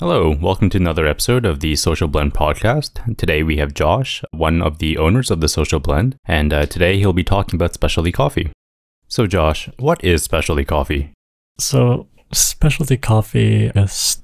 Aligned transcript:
Hello, 0.00 0.34
welcome 0.40 0.70
to 0.70 0.78
another 0.78 1.06
episode 1.06 1.44
of 1.44 1.60
the 1.60 1.76
Social 1.76 2.08
Blend 2.08 2.32
podcast. 2.32 3.18
Today 3.18 3.42
we 3.42 3.58
have 3.58 3.74
Josh, 3.74 4.24
one 4.30 4.62
of 4.62 4.78
the 4.78 4.96
owners 4.96 5.30
of 5.30 5.42
the 5.42 5.46
Social 5.46 5.78
Blend, 5.78 6.16
and 6.24 6.54
uh, 6.54 6.64
today 6.64 6.98
he'll 6.98 7.12
be 7.12 7.22
talking 7.22 7.58
about 7.58 7.74
specialty 7.74 8.10
coffee. 8.10 8.50
So, 9.08 9.26
Josh, 9.26 9.68
what 9.78 10.02
is 10.02 10.22
specialty 10.22 10.64
coffee? 10.64 11.12
So, 11.58 12.08
specialty 12.32 12.96
coffee 12.96 13.70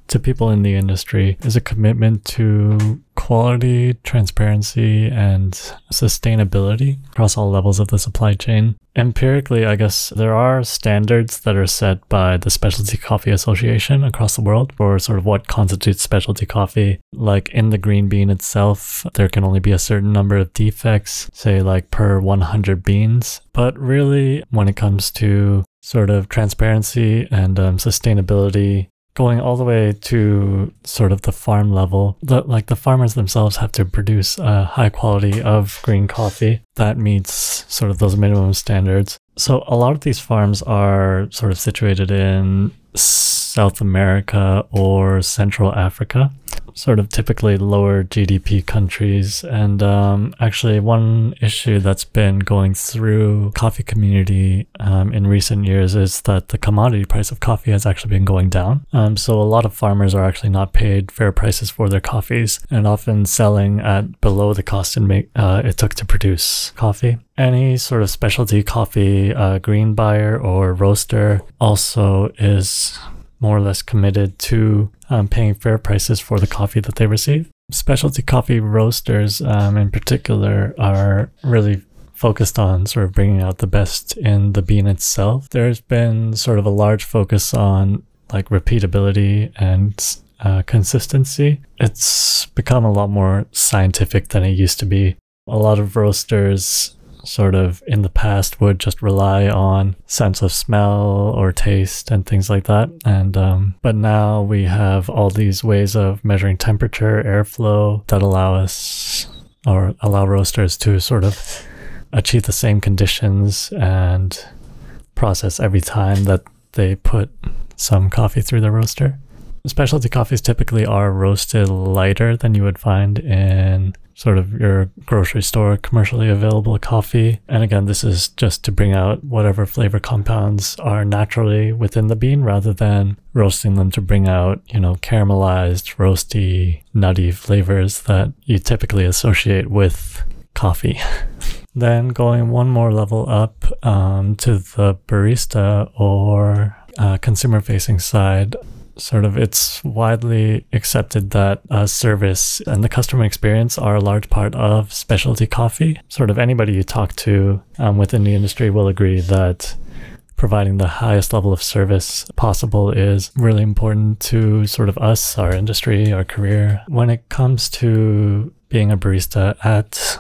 to 0.09 0.19
people 0.19 0.51
in 0.51 0.63
the 0.63 0.75
industry 0.75 1.37
is 1.43 1.57
a 1.57 1.61
commitment 1.61 2.25
to 2.25 3.03
quality, 3.17 3.95
transparency, 4.05 5.09
and 5.09 5.53
sustainability 5.93 6.99
across 7.09 7.37
all 7.37 7.51
levels 7.51 7.81
of 7.81 7.89
the 7.89 7.99
supply 7.99 8.35
chain. 8.35 8.77
Empirically, 8.95 9.67
I 9.67 9.77
guess 9.77 10.11
there 10.11 10.35
are 10.35 10.63
standards 10.63 11.41
that 11.41 11.57
are 11.57 11.67
set 11.67 12.09
by 12.09 12.37
the 12.37 12.51
Specialty 12.51 12.97
Coffee 12.97 13.31
Association 13.31 14.05
across 14.05 14.37
the 14.37 14.43
world 14.43 14.73
for 14.75 14.99
sort 14.99 15.19
of 15.19 15.27
what 15.27 15.49
constitutes 15.49 16.03
specialty 16.03 16.47
coffee. 16.47 17.01
Like 17.13 17.49
in 17.51 17.71
the 17.71 17.79
green 17.79 18.09
bean 18.09 18.31
itself, 18.31 19.05
there 19.15 19.29
can 19.29 19.45
only 19.45 19.61
be 19.61 19.73
a 19.73 19.79
certain 19.79 20.13
number 20.13 20.37
of 20.37 20.55
defects, 20.55 21.29
say 21.33 21.61
like 21.61 21.91
per 21.91 22.21
100 22.21 22.85
beans. 22.85 23.41
But 23.53 23.79
really, 23.79 24.45
when 24.51 24.69
it 24.69 24.77
comes 24.77 25.11
to 25.13 25.65
sort 25.87 26.11
of 26.11 26.29
transparency 26.29 27.29
and 27.31 27.61
um, 27.61 27.77
sustainability 27.77 28.89
going 29.15 29.41
all 29.41 29.57
the 29.57 29.63
way 29.63 29.93
to 29.93 30.73
sort 30.83 31.13
of 31.13 31.23
the 31.23 31.31
farm 31.31 31.71
level. 31.73 32.19
The, 32.23 32.41
like 32.41 32.67
the 32.67 32.75
farmers 32.75 33.15
themselves 33.15 33.59
have 33.59 33.71
to 33.73 33.85
produce 33.85 34.37
a 34.37 34.65
high 34.65 34.89
quality 34.89 35.41
of 35.41 35.79
green 35.83 36.09
coffee 36.09 36.61
that 36.75 36.99
meets 36.99 37.65
sort 37.73 37.93
of 37.93 37.99
those 37.99 38.17
minimum 38.17 38.53
standards. 38.53 39.17
So 39.37 39.63
a 39.69 39.77
lot 39.77 39.93
of 39.93 40.01
these 40.01 40.19
farms 40.19 40.61
are 40.63 41.29
sort 41.31 41.53
of 41.53 41.59
situated 41.59 42.11
in 42.11 42.73
South 42.95 43.81
America 43.81 44.67
or 44.73 45.23
Central 45.23 45.73
Africa, 45.73 46.33
sort 46.77 46.99
of 46.99 47.09
typically 47.09 47.57
lower 47.57 48.05
GDP 48.05 48.65
countries. 48.65 49.43
And 49.43 49.83
um, 49.83 50.35
actually, 50.39 50.79
one 50.79 51.35
issue 51.41 51.81
that's 51.81 52.05
been 52.05 52.39
going 52.41 52.75
through 52.75 53.53
coffee 53.53 53.83
community 53.83 54.69
um, 54.79 55.13
in 55.13 55.27
recent 55.27 55.65
years 55.65 55.95
is 55.97 56.21
that 56.23 56.49
the 56.49 56.59
commodity 56.59 57.05
price 57.05 57.33
of 57.33 57.41
coffee 57.41 57.73
has 57.73 57.87
actually 57.87 58.11
been 58.11 58.25
going 58.25 58.51
down. 58.51 58.87
Um, 58.93 59.17
so 59.17 59.41
a 59.41 59.43
lot 59.43 59.65
of 59.65 59.75
farmers 59.75 60.15
are 60.15 60.25
actually 60.25 60.51
not 60.51 60.73
paid 60.73 61.11
fair 61.11 61.33
prices 61.33 61.71
for 61.71 61.89
their 61.89 62.01
coffees 62.01 62.61
and 62.71 62.87
often 62.87 63.27
selling 63.27 63.81
at 63.81 64.21
below 64.21 64.53
the 64.55 64.63
cost 64.63 64.99
make, 65.01 65.31
uh, 65.35 65.63
it 65.65 65.77
took 65.77 65.95
to 65.95 66.05
produce 66.05 66.71
coffee 66.77 67.19
any 67.39 67.77
sort 67.77 68.03
of 68.03 68.11
specialty 68.11 68.63
coffee 68.63 69.35
uh, 69.35 69.59
green 69.59 69.95
buyer 69.95 70.39
or 70.41 70.73
roaster 70.73 71.43
also 71.61 72.31
is 72.39 72.99
more 73.41 73.57
or 73.57 73.61
less 73.61 73.83
committed 73.83 74.39
to 74.39 74.91
um, 75.11 75.29
paying 75.29 75.55
fair 75.55 75.79
prices 75.79 76.21
for 76.21 76.39
the 76.39 76.47
coffee 76.47 76.81
that 76.81 76.97
they 76.97 77.07
receive. 77.07 77.49
Specialty 77.71 78.23
coffee 78.23 78.61
roasters, 78.61 79.41
um, 79.41 79.77
in 79.77 79.91
particular, 79.91 80.75
are 80.79 81.31
really 81.43 81.83
focused 82.13 82.59
on 82.59 82.87
sort 82.87 83.05
of 83.05 83.13
bringing 83.13 83.43
out 83.43 83.59
the 83.59 83.67
best 83.67 84.17
in 84.17 84.53
the 84.53 84.63
bean 84.63 84.87
itself. 84.87 85.49
There's 85.51 85.81
been 85.81 86.35
sort 86.35 86.59
of 86.59 86.65
a 86.65 86.71
large 86.71 87.05
focus 87.05 87.53
on 87.53 88.03
like 88.33 88.49
repeatability 88.49 89.53
and 89.57 90.19
uh, 90.41 90.63
consistency. 90.63 91.61
It's 91.79 92.47
become 92.47 92.85
a 92.85 92.93
lot 92.93 93.11
more 93.11 93.47
scientific 93.53 94.29
than 94.29 94.45
it 94.45 94.51
used 94.51 94.79
to 94.81 94.87
be. 94.87 95.17
A 95.47 95.57
lot 95.57 95.79
of 95.79 95.95
roasters 95.95 96.97
sort 97.27 97.55
of 97.55 97.83
in 97.87 98.03
the 98.03 98.09
past 98.09 98.61
would 98.61 98.79
just 98.79 99.03
rely 99.03 99.49
on 99.49 99.97
sense 100.07 100.43
of 100.43 100.53
smell 100.53 101.33
or 101.37 101.53
taste 101.53 102.11
and 102.11 102.25
things 102.25 102.49
like 102.49 102.65
that. 102.65 102.91
And 103.05 103.37
um, 103.37 103.75
but 103.83 103.95
now 103.95 104.43
we 104.43 104.65
have 104.65 105.11
all 105.11 105.31
these 105.31 105.63
ways 105.65 105.97
of 105.97 106.25
measuring 106.25 106.57
temperature, 106.57 107.23
airflow 107.23 108.07
that 108.07 108.23
allow 108.23 108.55
us 108.55 109.27
or 109.67 109.95
allow 110.01 110.27
roasters 110.27 110.77
to 110.79 111.01
sort 111.01 111.25
of 111.25 111.67
achieve 112.13 112.45
the 112.45 112.53
same 112.53 112.81
conditions 112.81 113.73
and 113.73 114.47
process 115.15 115.59
every 115.59 115.81
time 115.81 116.25
that 116.25 116.43
they 116.73 116.95
put 116.95 117.31
some 117.77 118.09
coffee 118.09 118.41
through 118.41 118.61
the 118.61 118.71
roaster. 118.71 119.19
Specialty 119.67 120.09
coffees 120.09 120.41
typically 120.41 120.87
are 120.87 121.13
roasted 121.13 121.69
lighter 121.69 122.37
than 122.37 122.55
you 122.55 122.63
would 122.63 122.79
find 122.79 123.19
in 123.19 123.95
sort 124.15 124.39
of 124.39 124.53
your 124.53 124.87
grocery 125.05 125.43
store 125.43 125.77
commercially 125.77 126.29
available 126.29 126.79
coffee. 126.79 127.41
And 127.49 127.63
again, 127.63 127.85
this 127.85 128.03
is 128.03 128.29
just 128.29 128.65
to 128.65 128.73
bring 128.73 128.95
out 128.95 129.23
whatever 129.25 129.67
flavor 129.67 130.01
compounds 130.01 130.77
are 130.77 131.05
naturally 131.05 131.73
within 131.73 132.07
the 132.07 132.17
bean 132.17 132.43
rather 132.43 132.73
than 132.73 133.19
roasting 133.35 133.75
them 133.75 133.91
to 133.91 134.01
bring 134.01 134.27
out, 134.27 134.63
you 134.69 134.81
know, 134.81 134.95
caramelized, 134.97 135.97
roasty, 135.97 136.83
nutty 136.95 137.31
flavors 137.31 138.03
that 138.03 138.33
you 138.45 138.59
typically 138.59 139.05
associate 139.05 139.69
with 139.69 140.25
coffee. 140.55 140.99
then 141.75 142.09
going 142.09 142.49
one 142.49 142.71
more 142.71 142.91
level 142.91 143.29
up 143.29 143.67
um, 143.85 144.35
to 144.37 144.59
the 144.59 144.95
barista 145.07 145.91
or 145.95 146.75
uh, 146.99 147.19
consumer 147.19 147.61
facing 147.61 147.99
side, 147.99 148.57
sort 148.99 149.25
of 149.25 149.37
it's 149.37 149.83
widely 149.85 150.67
accepted 150.73 151.31
that 151.31 151.61
uh, 151.71 151.87
service 151.87 152.61
and 152.67 152.83
the 152.83 152.89
customer 152.89 153.25
experience 153.25 153.79
are 153.79 153.97
a 153.97 154.01
large 154.01 154.31
part 154.31 154.55
of 154.55 154.93
specialty 154.93 155.47
coffee. 155.47 156.01
Sort 156.09 156.31
of 156.31 156.39
anybody 156.39 156.73
you 156.73 156.83
talk 156.83 157.15
to 157.17 157.63
um, 157.79 157.99
within 157.99 158.25
the 158.25 158.35
industry 158.35 158.71
will 158.71 158.89
agree 158.89 159.21
that 159.21 159.77
providing 160.37 160.77
the 160.77 160.87
highest 160.87 161.33
level 161.33 161.53
of 161.53 161.63
service 161.63 162.27
possible 162.37 162.91
is 162.91 163.31
really 163.37 163.63
important 163.63 164.21
to 164.21 164.67
sort 164.67 164.89
of 164.89 164.99
us, 164.99 165.39
our 165.39 165.55
industry, 165.55 166.13
our 166.13 166.25
career. 166.25 166.83
When 166.89 167.11
it 167.11 167.29
comes 167.29 167.69
to 167.71 168.53
being 168.69 168.91
a 168.91 168.97
barista 168.97 169.57
at 169.65 170.19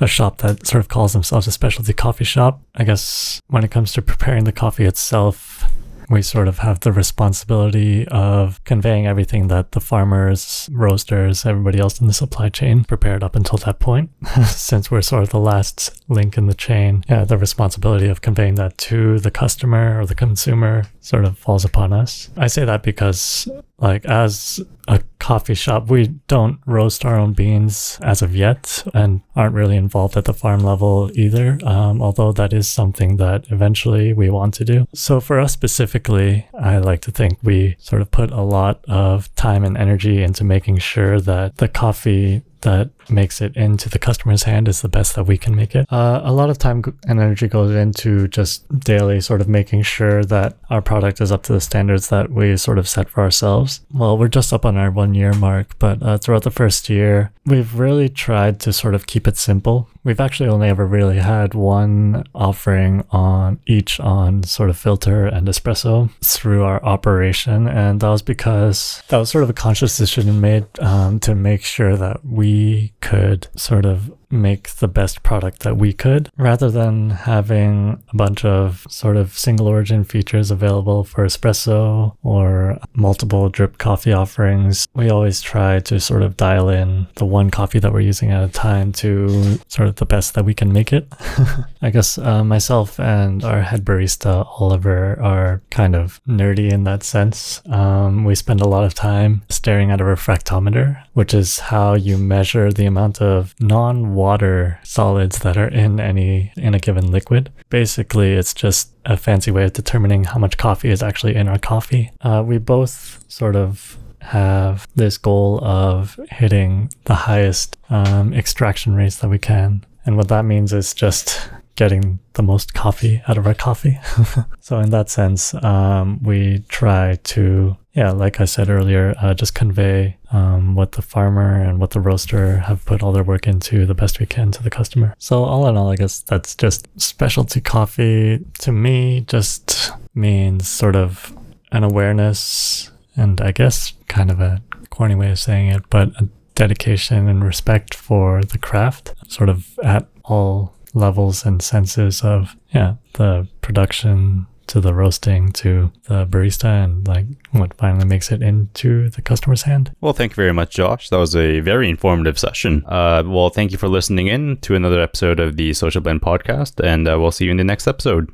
a 0.00 0.06
shop 0.06 0.38
that 0.38 0.66
sort 0.66 0.80
of 0.80 0.88
calls 0.88 1.14
themselves 1.14 1.46
a 1.46 1.52
specialty 1.52 1.92
coffee 1.94 2.24
shop, 2.24 2.60
I 2.74 2.84
guess 2.84 3.40
when 3.46 3.64
it 3.64 3.70
comes 3.70 3.92
to 3.94 4.02
preparing 4.02 4.44
the 4.44 4.52
coffee 4.52 4.84
itself, 4.84 5.64
we 6.08 6.22
sort 6.22 6.48
of 6.48 6.58
have 6.58 6.80
the 6.80 6.92
responsibility 6.92 8.06
of 8.08 8.62
conveying 8.64 9.06
everything 9.06 9.48
that 9.48 9.72
the 9.72 9.80
farmers, 9.80 10.68
roasters, 10.72 11.44
everybody 11.44 11.78
else 11.78 12.00
in 12.00 12.06
the 12.06 12.12
supply 12.12 12.48
chain 12.48 12.84
prepared 12.84 13.22
up 13.22 13.36
until 13.36 13.58
that 13.58 13.78
point. 13.78 14.10
Since 14.46 14.90
we're 14.90 15.02
sort 15.02 15.22
of 15.22 15.30
the 15.30 15.40
last 15.40 16.02
link 16.08 16.36
in 16.36 16.46
the 16.46 16.54
chain, 16.54 17.04
yeah, 17.08 17.24
the 17.24 17.38
responsibility 17.38 18.08
of 18.08 18.20
conveying 18.20 18.54
that 18.56 18.78
to 18.78 19.18
the 19.18 19.30
customer 19.30 20.00
or 20.00 20.06
the 20.06 20.14
consumer 20.14 20.84
sort 21.00 21.24
of 21.24 21.38
falls 21.38 21.64
upon 21.64 21.92
us. 21.92 22.30
I 22.36 22.46
say 22.46 22.64
that 22.64 22.82
because 22.82 23.48
like 23.78 24.04
as 24.06 24.60
a 24.88 25.00
coffee 25.26 25.54
shop, 25.54 25.88
we 25.88 26.06
don't 26.28 26.60
roast 26.66 27.04
our 27.04 27.16
own 27.16 27.32
beans 27.32 27.98
as 28.00 28.22
of 28.22 28.36
yet 28.36 28.84
and 28.94 29.22
aren't 29.34 29.56
really 29.56 29.74
involved 29.74 30.16
at 30.16 30.24
the 30.24 30.32
farm 30.32 30.60
level 30.60 31.10
either, 31.14 31.58
um, 31.64 32.00
although 32.00 32.30
that 32.30 32.52
is 32.52 32.68
something 32.68 33.16
that 33.16 33.44
eventually 33.50 34.12
we 34.12 34.30
want 34.30 34.54
to 34.54 34.64
do. 34.64 34.86
So 34.94 35.18
for 35.18 35.40
us 35.40 35.52
specifically, 35.52 36.46
I 36.56 36.78
like 36.78 37.00
to 37.00 37.10
think 37.10 37.38
we 37.42 37.74
sort 37.80 38.02
of 38.02 38.12
put 38.12 38.30
a 38.30 38.42
lot 38.42 38.84
of 38.84 39.34
time 39.34 39.64
and 39.64 39.76
energy 39.76 40.22
into 40.22 40.44
making 40.44 40.78
sure 40.78 41.20
that 41.20 41.56
the 41.56 41.66
coffee 41.66 42.42
that 42.60 42.90
makes 43.10 43.40
it 43.40 43.56
into 43.56 43.88
the 43.88 43.98
customer's 43.98 44.44
hand 44.44 44.68
is 44.68 44.82
the 44.82 44.88
best 44.88 45.14
that 45.14 45.24
we 45.24 45.38
can 45.38 45.54
make 45.54 45.74
it. 45.74 45.86
Uh, 45.90 46.20
a 46.24 46.32
lot 46.32 46.50
of 46.50 46.58
time 46.58 46.82
and 47.06 47.20
energy 47.20 47.48
goes 47.48 47.74
into 47.74 48.28
just 48.28 48.66
daily 48.80 49.20
sort 49.20 49.40
of 49.40 49.48
making 49.48 49.82
sure 49.82 50.24
that 50.24 50.56
our 50.70 50.82
product 50.82 51.20
is 51.20 51.32
up 51.32 51.42
to 51.44 51.52
the 51.52 51.60
standards 51.60 52.08
that 52.08 52.30
we 52.30 52.56
sort 52.56 52.78
of 52.78 52.88
set 52.88 53.08
for 53.08 53.22
ourselves. 53.22 53.80
Well, 53.92 54.18
we're 54.18 54.28
just 54.28 54.52
up 54.52 54.64
on 54.64 54.76
our 54.76 54.90
one 54.90 55.14
year 55.14 55.32
mark, 55.32 55.78
but 55.78 56.02
uh, 56.02 56.18
throughout 56.18 56.42
the 56.42 56.50
first 56.50 56.88
year, 56.88 57.32
we've 57.44 57.78
really 57.78 58.08
tried 58.08 58.60
to 58.60 58.72
sort 58.72 58.94
of 58.94 59.06
keep 59.06 59.26
it 59.26 59.36
simple. 59.36 59.88
We've 60.04 60.20
actually 60.20 60.48
only 60.48 60.68
ever 60.68 60.86
really 60.86 61.18
had 61.18 61.54
one 61.54 62.24
offering 62.34 63.04
on 63.10 63.58
each 63.66 63.98
on 63.98 64.44
sort 64.44 64.70
of 64.70 64.76
filter 64.76 65.26
and 65.26 65.48
espresso 65.48 66.10
through 66.24 66.62
our 66.62 66.82
operation. 66.84 67.66
And 67.66 68.00
that 68.00 68.08
was 68.08 68.22
because 68.22 69.02
that 69.08 69.18
was 69.18 69.30
sort 69.30 69.44
of 69.44 69.50
a 69.50 69.54
conscious 69.54 69.96
decision 69.96 70.40
made 70.40 70.66
um, 70.80 71.18
to 71.20 71.34
make 71.34 71.62
sure 71.62 71.96
that 71.96 72.24
we 72.24 72.92
could 73.00 73.48
sort 73.56 73.86
of 73.86 74.12
make 74.30 74.70
the 74.76 74.88
best 74.88 75.22
product 75.22 75.60
that 75.60 75.76
we 75.76 75.92
could 75.92 76.28
rather 76.36 76.70
than 76.70 77.10
having 77.10 78.02
a 78.12 78.16
bunch 78.16 78.44
of 78.44 78.84
sort 78.90 79.16
of 79.16 79.32
single 79.38 79.68
origin 79.68 80.02
features 80.02 80.50
available 80.50 81.04
for 81.04 81.24
espresso 81.24 82.16
or 82.22 82.78
multiple 82.94 83.48
drip 83.48 83.78
coffee 83.78 84.12
offerings. 84.12 84.88
We 84.94 85.10
always 85.10 85.40
try 85.40 85.80
to 85.80 86.00
sort 86.00 86.22
of 86.22 86.36
dial 86.36 86.68
in 86.68 87.06
the 87.16 87.24
one 87.24 87.50
coffee 87.50 87.78
that 87.78 87.92
we're 87.92 88.00
using 88.00 88.30
at 88.32 88.42
a 88.42 88.48
time 88.48 88.92
to 88.94 89.58
sort 89.68 89.88
of 89.88 89.96
the 89.96 90.06
best 90.06 90.34
that 90.34 90.44
we 90.44 90.54
can 90.54 90.72
make 90.72 90.92
it. 90.92 91.06
I 91.86 91.90
guess 91.90 92.18
uh, 92.18 92.42
myself 92.42 92.98
and 92.98 93.44
our 93.44 93.62
head 93.62 93.84
barista, 93.84 94.44
Oliver, 94.60 95.16
are 95.22 95.62
kind 95.70 95.94
of 95.94 96.20
nerdy 96.26 96.72
in 96.72 96.82
that 96.82 97.04
sense. 97.04 97.62
Um, 97.66 98.24
we 98.24 98.34
spend 98.34 98.60
a 98.60 98.66
lot 98.66 98.82
of 98.82 98.92
time 98.92 99.42
staring 99.48 99.92
at 99.92 100.00
a 100.00 100.04
refractometer, 100.04 101.00
which 101.12 101.32
is 101.32 101.60
how 101.60 101.94
you 101.94 102.18
measure 102.18 102.72
the 102.72 102.86
amount 102.86 103.22
of 103.22 103.54
non 103.60 104.14
water 104.14 104.80
solids 104.82 105.38
that 105.40 105.56
are 105.56 105.68
in 105.68 106.00
any 106.00 106.52
in 106.56 106.74
a 106.74 106.80
given 106.80 107.12
liquid. 107.12 107.52
Basically, 107.70 108.32
it's 108.32 108.52
just 108.52 108.90
a 109.04 109.16
fancy 109.16 109.52
way 109.52 109.62
of 109.62 109.72
determining 109.72 110.24
how 110.24 110.40
much 110.40 110.56
coffee 110.56 110.90
is 110.90 111.04
actually 111.04 111.36
in 111.36 111.46
our 111.46 111.58
coffee. 111.58 112.10
Uh, 112.20 112.42
we 112.44 112.58
both 112.58 113.24
sort 113.28 113.54
of 113.54 113.96
have 114.22 114.88
this 114.96 115.18
goal 115.18 115.64
of 115.64 116.18
hitting 116.30 116.90
the 117.04 117.14
highest 117.14 117.76
um, 117.90 118.34
extraction 118.34 118.96
rates 118.96 119.18
that 119.18 119.28
we 119.28 119.38
can. 119.38 119.86
And 120.04 120.16
what 120.16 120.28
that 120.28 120.44
means 120.44 120.72
is 120.72 120.92
just 120.92 121.48
getting 121.76 122.18
the 122.32 122.42
most 122.42 122.74
coffee 122.74 123.22
out 123.28 123.38
of 123.38 123.46
our 123.46 123.54
coffee. 123.54 123.98
so 124.60 124.80
in 124.80 124.90
that 124.90 125.08
sense, 125.08 125.54
um, 125.62 126.22
we 126.22 126.64
try 126.68 127.16
to, 127.24 127.76
yeah, 127.92 128.10
like 128.10 128.40
I 128.40 128.46
said 128.46 128.68
earlier, 128.68 129.14
uh, 129.20 129.34
just 129.34 129.54
convey 129.54 130.16
um, 130.32 130.74
what 130.74 130.92
the 130.92 131.02
farmer 131.02 131.62
and 131.62 131.78
what 131.78 131.90
the 131.90 132.00
roaster 132.00 132.58
have 132.58 132.84
put 132.84 133.02
all 133.02 133.12
their 133.12 133.22
work 133.22 133.46
into 133.46 133.86
the 133.86 133.94
best 133.94 134.18
we 134.18 134.26
can 134.26 134.50
to 134.52 134.62
the 134.62 134.70
customer. 134.70 135.14
So 135.18 135.44
all 135.44 135.68
in 135.68 135.76
all, 135.76 135.90
I 135.90 135.96
guess 135.96 136.20
that's 136.20 136.54
just 136.54 136.88
specialty 137.00 137.60
coffee 137.60 138.44
to 138.60 138.72
me 138.72 139.20
just 139.20 139.92
means 140.14 140.66
sort 140.66 140.96
of 140.96 141.36
an 141.72 141.84
awareness 141.84 142.90
and 143.16 143.40
I 143.40 143.52
guess 143.52 143.92
kind 144.08 144.30
of 144.30 144.40
a 144.40 144.62
corny 144.90 145.14
way 145.14 145.30
of 145.30 145.38
saying 145.38 145.68
it, 145.68 145.88
but 145.90 146.08
a 146.20 146.28
dedication 146.54 147.28
and 147.28 147.44
respect 147.44 147.94
for 147.94 148.42
the 148.42 148.58
craft, 148.58 149.14
sort 149.28 149.48
of 149.48 149.78
at 149.82 150.08
all 150.24 150.75
levels 150.96 151.44
and 151.44 151.62
senses 151.62 152.22
of 152.22 152.56
yeah 152.72 152.94
the 153.14 153.46
production 153.60 154.46
to 154.66 154.80
the 154.80 154.92
roasting 154.92 155.52
to 155.52 155.92
the 156.08 156.26
barista 156.26 156.84
and 156.84 157.06
like 157.06 157.26
what 157.52 157.72
finally 157.74 158.04
makes 158.04 158.32
it 158.32 158.42
into 158.42 159.08
the 159.10 159.22
customer's 159.22 159.62
hand. 159.62 159.94
Well, 160.00 160.12
thank 160.12 160.32
you 160.32 160.36
very 160.36 160.52
much, 160.52 160.74
Josh. 160.74 161.08
That 161.10 161.18
was 161.18 161.36
a 161.36 161.60
very 161.60 161.88
informative 161.88 162.38
session. 162.38 162.84
Uh, 162.86 163.22
well, 163.24 163.48
thank 163.48 163.72
you 163.72 163.78
for 163.78 163.88
listening 163.88 164.26
in 164.26 164.56
to 164.58 164.74
another 164.74 165.00
episode 165.00 165.40
of 165.40 165.56
the 165.56 165.72
Social 165.72 166.00
Blend 166.00 166.22
podcast, 166.22 166.84
and 166.84 167.08
uh, 167.08 167.18
we'll 167.18 167.30
see 167.30 167.44
you 167.44 167.52
in 167.52 167.56
the 167.56 167.64
next 167.64 167.86
episode. 167.86 168.24